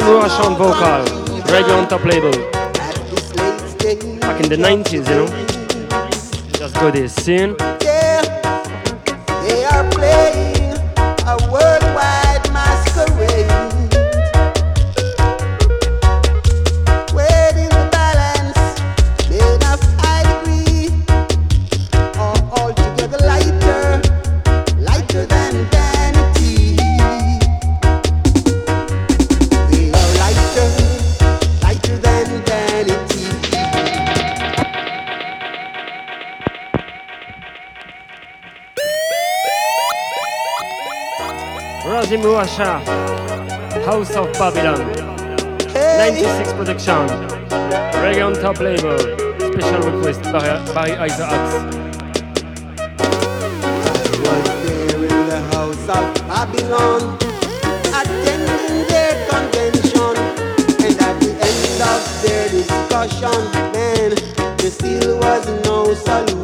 Ruach 0.02 0.38
on 0.44 0.56
vocal. 0.56 1.04
Reggae 1.46 1.78
on 1.78 1.88
Top 1.88 2.04
label. 2.04 2.30
Back 4.20 4.40
in 4.42 4.48
the 4.48 4.56
90s, 4.56 5.08
you 5.08 5.14
know. 5.14 6.48
Just 6.52 6.74
go 6.74 6.90
this 6.90 7.14
scene. 7.14 7.75
Ruasha, 42.22 42.80
House 43.84 44.14
of 44.16 44.32
Babylon. 44.34 44.80
96 45.74 46.52
production. 46.54 47.08
Reggae 48.02 48.26
on 48.26 48.34
Top 48.34 48.58
label. 48.60 48.98
Special 49.38 49.90
request 49.90 50.22
by, 50.32 50.40
Barry 50.74 50.96
Isaacs. 50.96 51.76
was 54.22 54.44
there 54.64 55.04
in 55.04 55.26
the 55.28 55.40
house 55.52 55.88
of 55.88 56.14
Babylon, 56.28 57.18
attending 57.98 58.86
their 58.88 59.14
convention, 59.28 60.16
and 60.84 61.00
at 61.00 61.20
the 61.20 61.30
end 61.50 61.82
of 61.82 62.22
their 62.22 62.48
discussion, 62.48 63.38
man, 63.72 64.10
there 64.58 64.70
still 64.70 65.18
was 65.18 65.46
no 65.64 65.94
solution. 65.94 66.35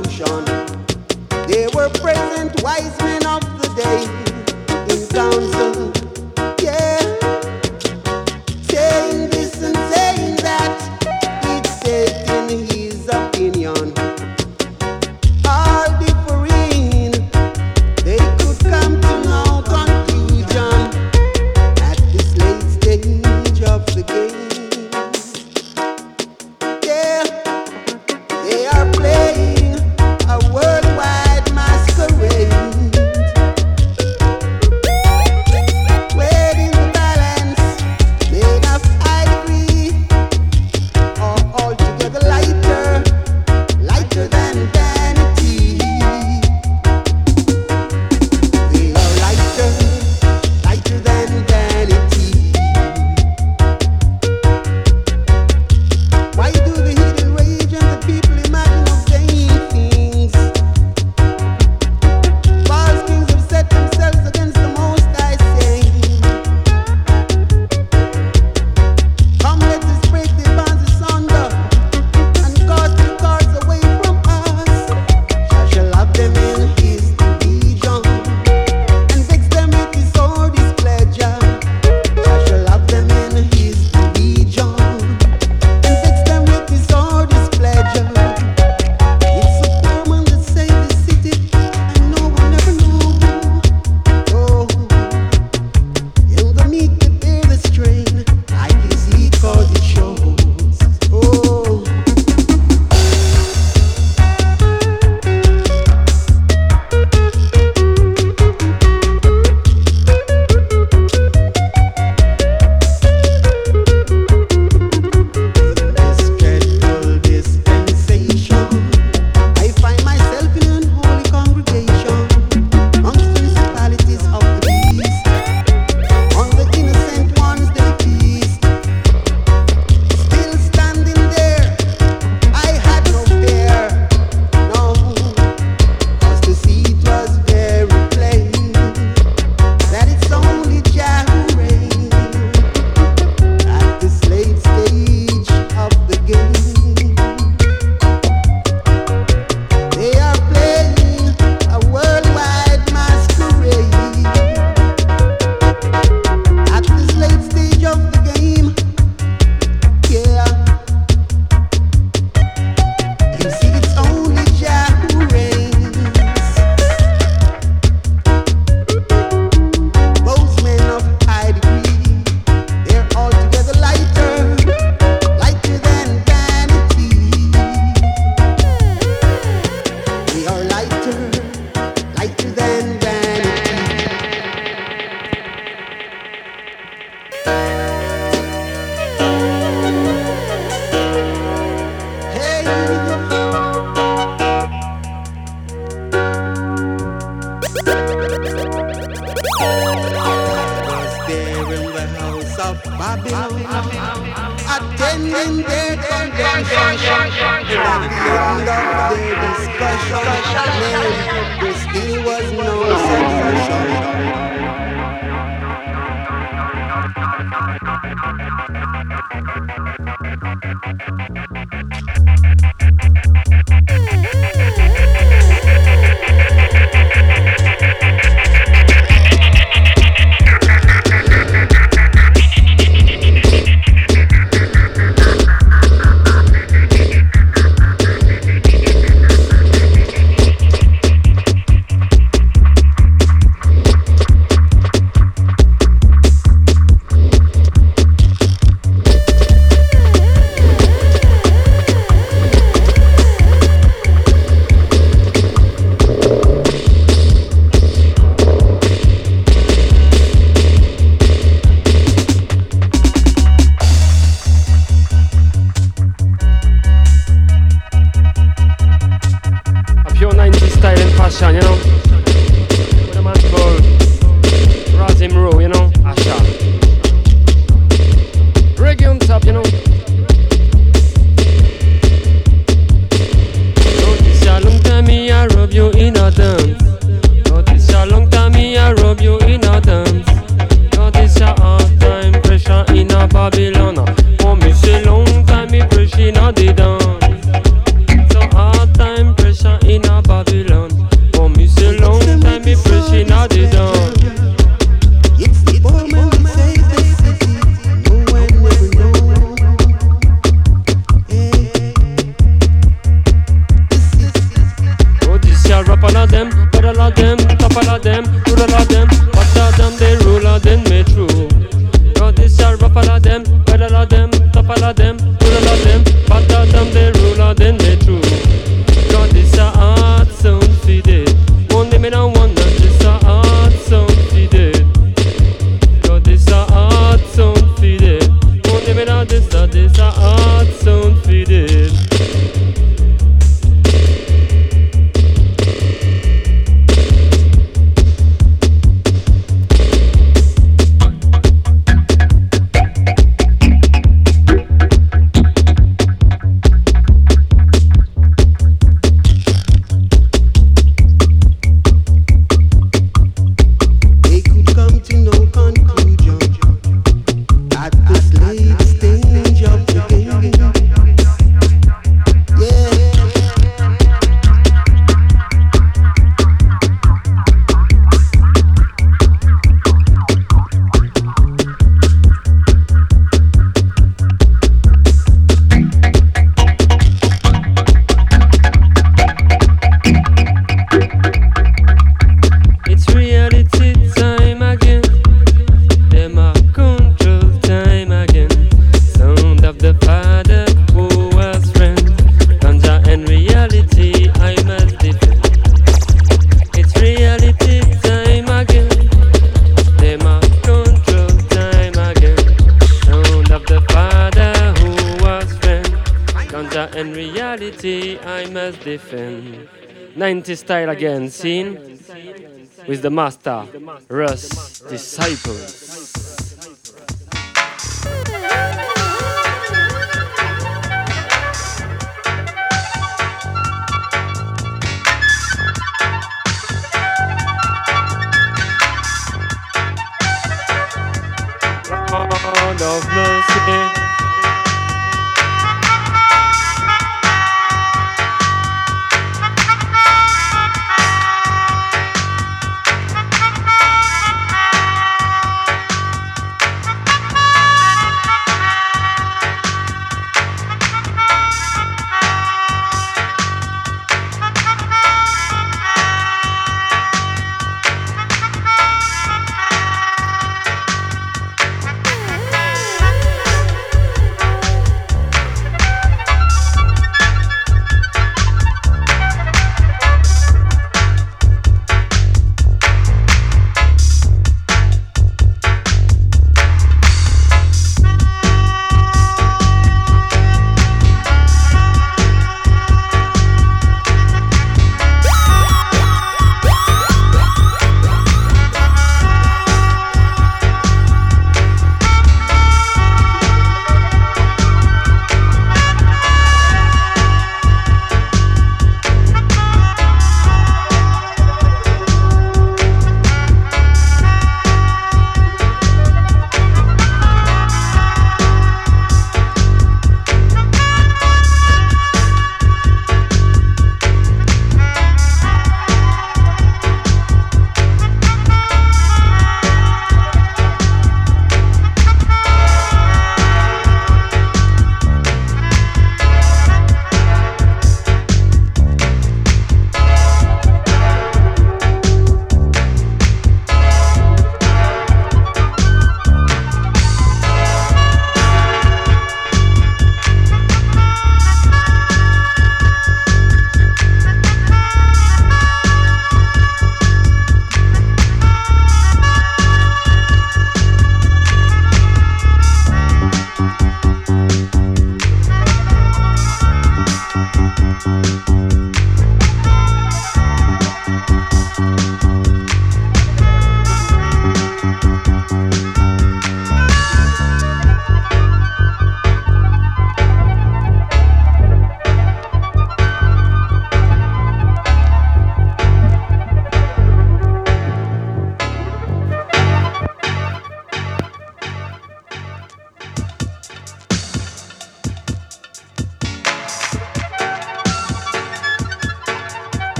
90s 270.34 270.78
style 270.78 270.98
and 270.98 271.12
fashion, 271.16 271.54
you 271.54 271.60
know. 271.60 271.76
With 273.06 273.16
a 273.16 273.22
man 273.22 273.34
called 273.50 273.82
Razim 274.98 275.34
Rowe, 275.34 275.58
you 275.60 275.68
know, 275.68 275.90
Asha. 276.04 276.36
Reggae 278.76 279.10
on 279.10 279.18
top, 279.18 279.44
you 279.44 279.52
know. 279.52 279.62
Notice 284.00 284.46
a 284.46 284.60
long 284.60 284.80
time 284.82 285.06
me 285.06 285.30
I 285.30 285.46
rub 285.48 285.72
you 285.72 285.90
in 285.92 286.16
a 286.16 286.30
dance. 286.30 286.82
Notice 287.50 287.92
a 287.92 288.06
long 288.06 288.28
time 288.30 288.52
me 288.52 288.76
I 288.76 288.92
rub 288.92 289.20
you 289.20 289.38
in 289.40 289.64
a 289.64 289.80
dance. 289.80 290.26
Notice 290.96 291.40
a 291.40 291.54
hard 291.60 292.00
time 292.00 292.40
pressure 292.42 292.84
in 292.88 293.10
a 293.12 293.26
Babylon. 293.28 293.96
For 294.38 294.56
me 294.56 294.72
say 294.72 295.04
long 295.04 295.46
time 295.46 295.70
me 295.70 295.80
pressure 295.86 296.20
in 296.20 296.36
a 296.36 296.52
dance. 296.52 297.01
again 420.80 421.30
scene 421.30 421.74
with 422.86 423.02
the 423.02 423.10
master, 423.10 423.66
Russ. 424.08 424.71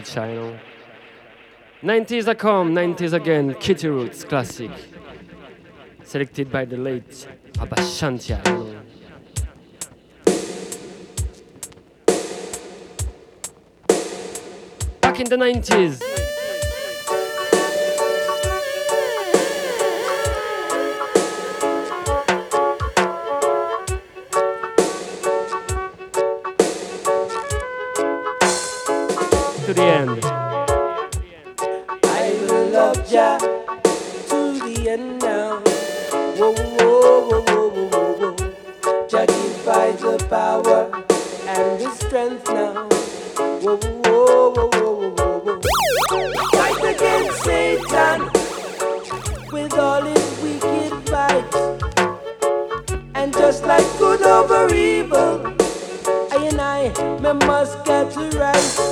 Channel. 0.00 0.56
90s 1.82 2.28
are 2.28 2.34
come, 2.34 2.72
90s 2.74 3.12
again, 3.12 3.54
Kitty 3.54 3.88
Roots 3.88 4.24
classic. 4.24 4.70
Selected 6.04 6.50
by 6.50 6.64
the 6.64 6.76
late 6.76 7.26
Papa 7.54 7.76
Shantia. 7.76 8.42
Back 15.00 15.20
in 15.20 15.28
the 15.28 15.36
90s. 15.36 16.11
to 33.12 34.58
the 34.64 34.88
end 34.88 35.20
now. 35.20 35.60
Whoa, 36.38 36.54
whoa, 36.54 37.20
whoa, 37.28 37.42
whoa, 37.42 37.68
whoa, 37.68 37.88
whoa, 37.90 38.32
whoa. 38.32 39.06
Jah 39.06 39.26
give 39.26 39.64
the 40.00 40.26
power 40.30 40.90
and 41.46 41.78
the 41.78 41.90
strength 41.90 42.48
now. 42.48 42.88
Whoa, 43.60 43.76
whoa, 43.76 44.50
whoa, 44.50 44.70
whoa, 44.72 45.10
whoa, 45.10 45.40
whoa, 45.40 45.60
whoa. 46.08 46.32
Fight 46.52 46.96
against 46.96 47.44
Satan 47.44 48.30
with 49.52 49.74
all 49.74 50.00
his 50.00 50.28
wicked 50.42 51.10
might. 51.10 51.54
and 53.14 53.30
just 53.34 53.64
like 53.66 53.86
good 53.98 54.22
over 54.22 54.74
evil, 54.74 55.54
I 56.32 56.48
and 56.48 56.60
I, 56.62 56.88
we 57.20 57.46
must 57.46 57.84
get 57.84 58.10
to 58.12 58.38
right. 58.38 58.91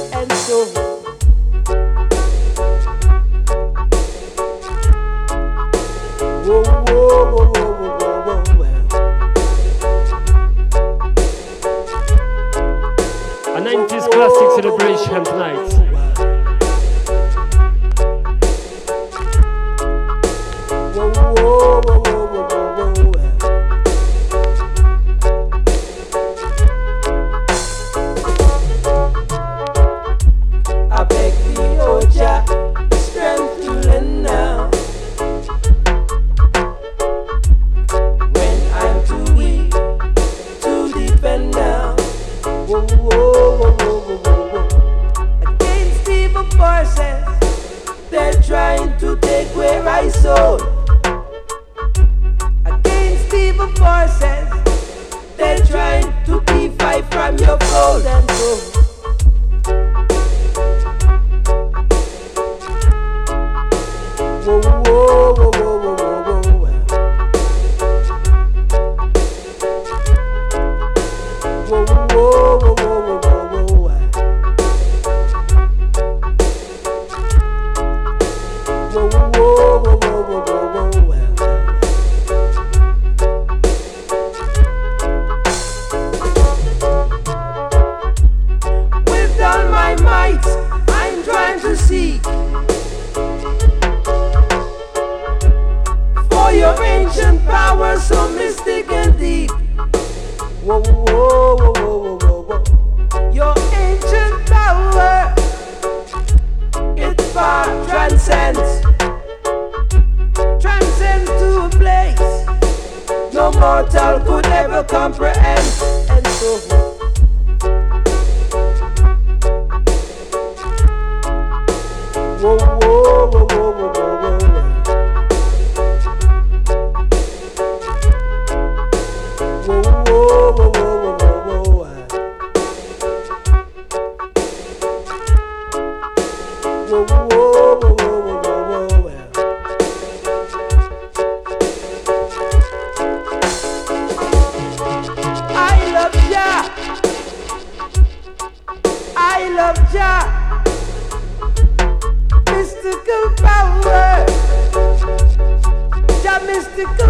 Mystical 156.80 157.09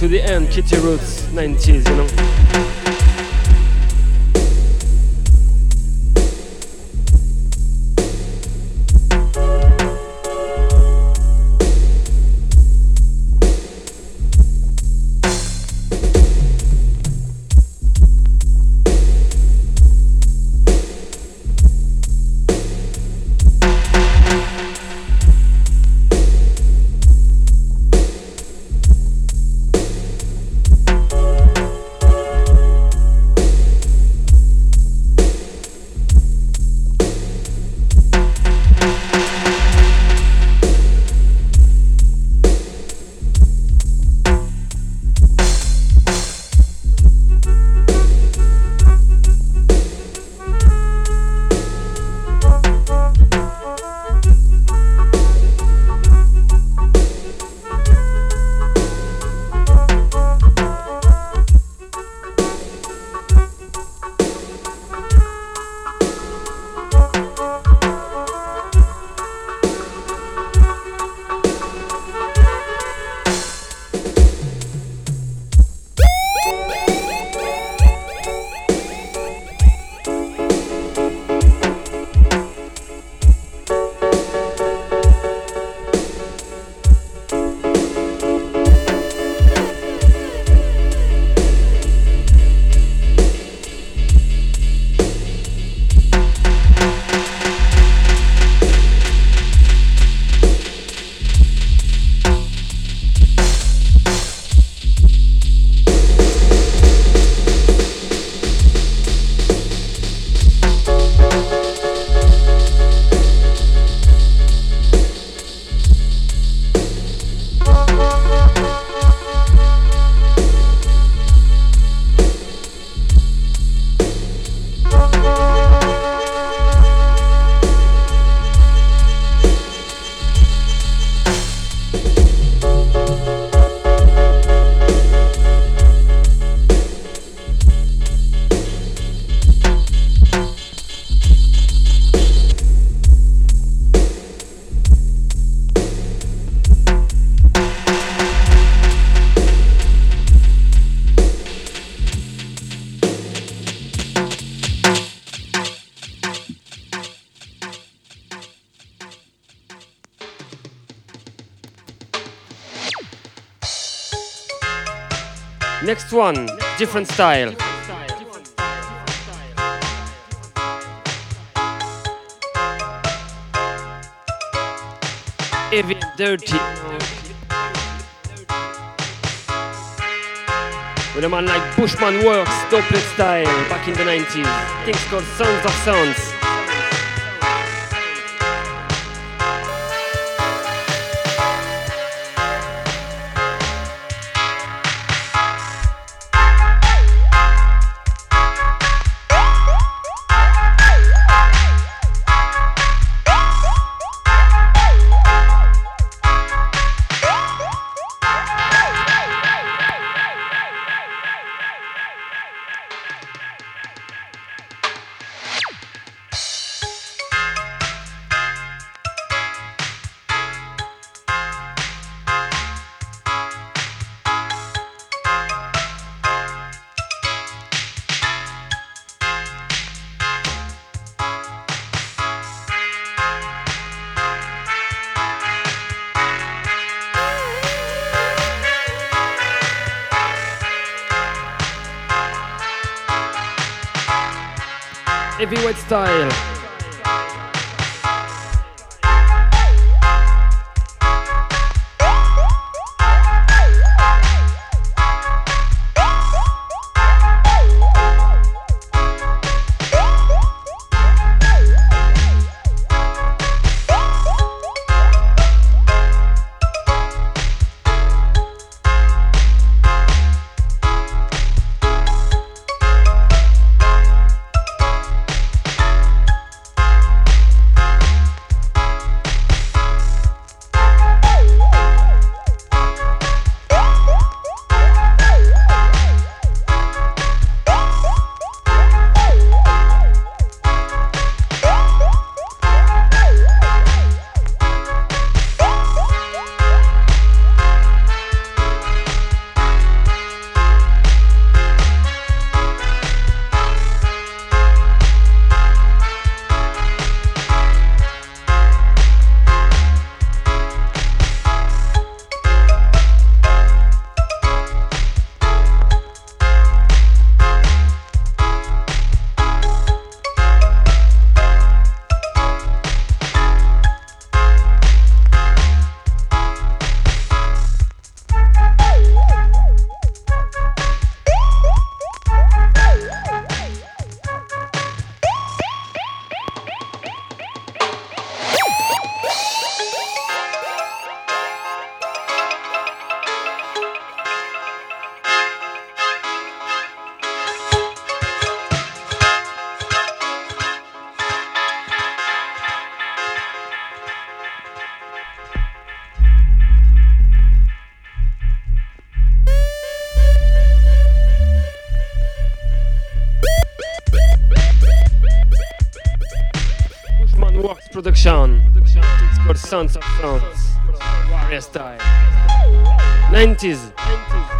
to 0.00 0.08
the 0.08 0.22
end, 0.22 0.48
Kitty 0.48 0.78
Roots 0.78 1.09
different 166.80 167.08
style. 167.08 167.52
Heavy 175.70 175.96
dirty. 176.16 176.56
With 181.14 181.24
a 181.24 181.28
man 181.28 181.44
like 181.44 181.76
Bushman 181.76 182.24
Works, 182.24 182.50
doublet 182.70 183.02
style, 183.12 183.44
back 183.68 183.86
in 183.86 183.92
the 183.92 184.04
90s. 184.04 184.84
Things 184.86 185.04
called 185.10 185.24
Sounds 185.36 185.66
of 185.66 185.72
Sounds. 185.84 186.39
production. 368.02 368.62
It's 368.76 369.38
called 369.44 369.58
Sons 369.58 369.94
of 369.96 370.02
France. 370.02 370.72
Warrior 371.30 371.60
style. 371.60 371.98
90s. 373.30 373.92
90s. 373.92 374.59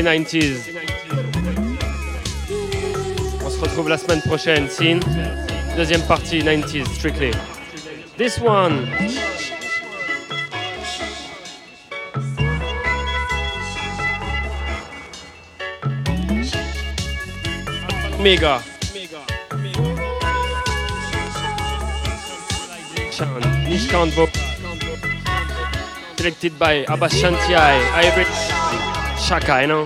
Strictly 0.00 0.24
90s. 0.24 0.60
On 3.44 3.50
se 3.50 3.60
retrouve 3.60 3.88
la 3.90 3.98
semaine 3.98 4.22
prochaine. 4.22 4.68
Sin, 4.68 5.00
Deuxième 5.76 6.02
partie, 6.02 6.42
90s, 6.42 6.86
strictly. 6.94 7.32
This 8.16 8.38
one. 8.38 8.88
Mega. 18.22 18.62
Nishkant 23.68 24.10
Vocal. 24.14 24.40
Selected 26.16 26.58
by 26.58 26.84
Abbas 26.88 27.12
Shantiai, 27.14 27.80
Hybrid 27.94 28.26
Shaka, 29.30 29.60
you 29.60 29.68
know. 29.68 29.84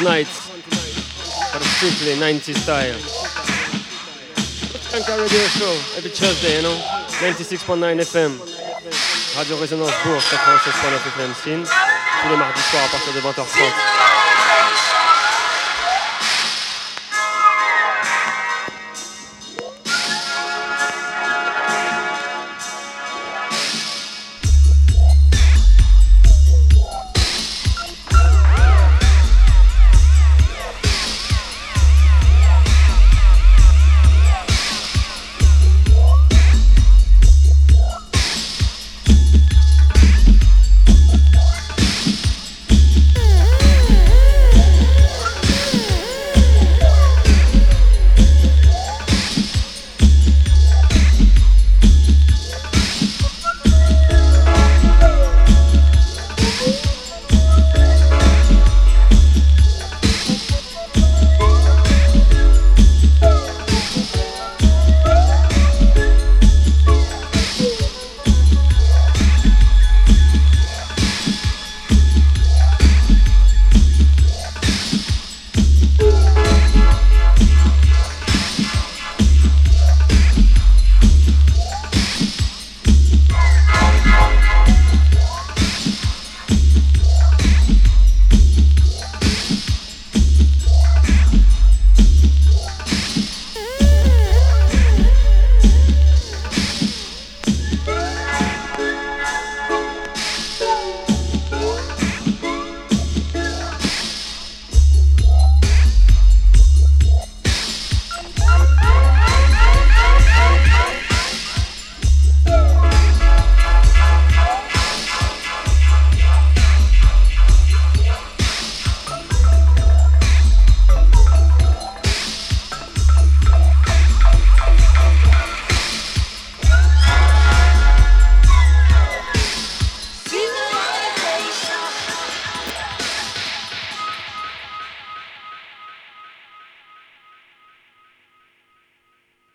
Tonight. 0.00 0.26
For 0.26 1.60
strictly 1.76 2.18
90 2.18 2.54
style. 2.54 2.96
Anchor 4.96 5.20
Radio 5.20 5.44
Show, 5.60 5.72
every 5.96 6.10
Tuesday, 6.10 6.56
you 6.56 6.62
know, 6.62 6.76
96.9 7.20 8.00
FM. 8.00 8.32
Radio 9.36 9.56
Résonance 9.56 9.92
Bourg, 10.02 10.20
96.9 10.20 11.06
FM 11.06 11.34
Sin, 11.34 11.62
tous 12.22 12.28
les 12.30 12.36
mardis 12.36 12.62
soirs 12.70 12.84
à 12.84 12.88
partir 12.88 13.12
de 13.12 13.20
20h30. 13.20 13.89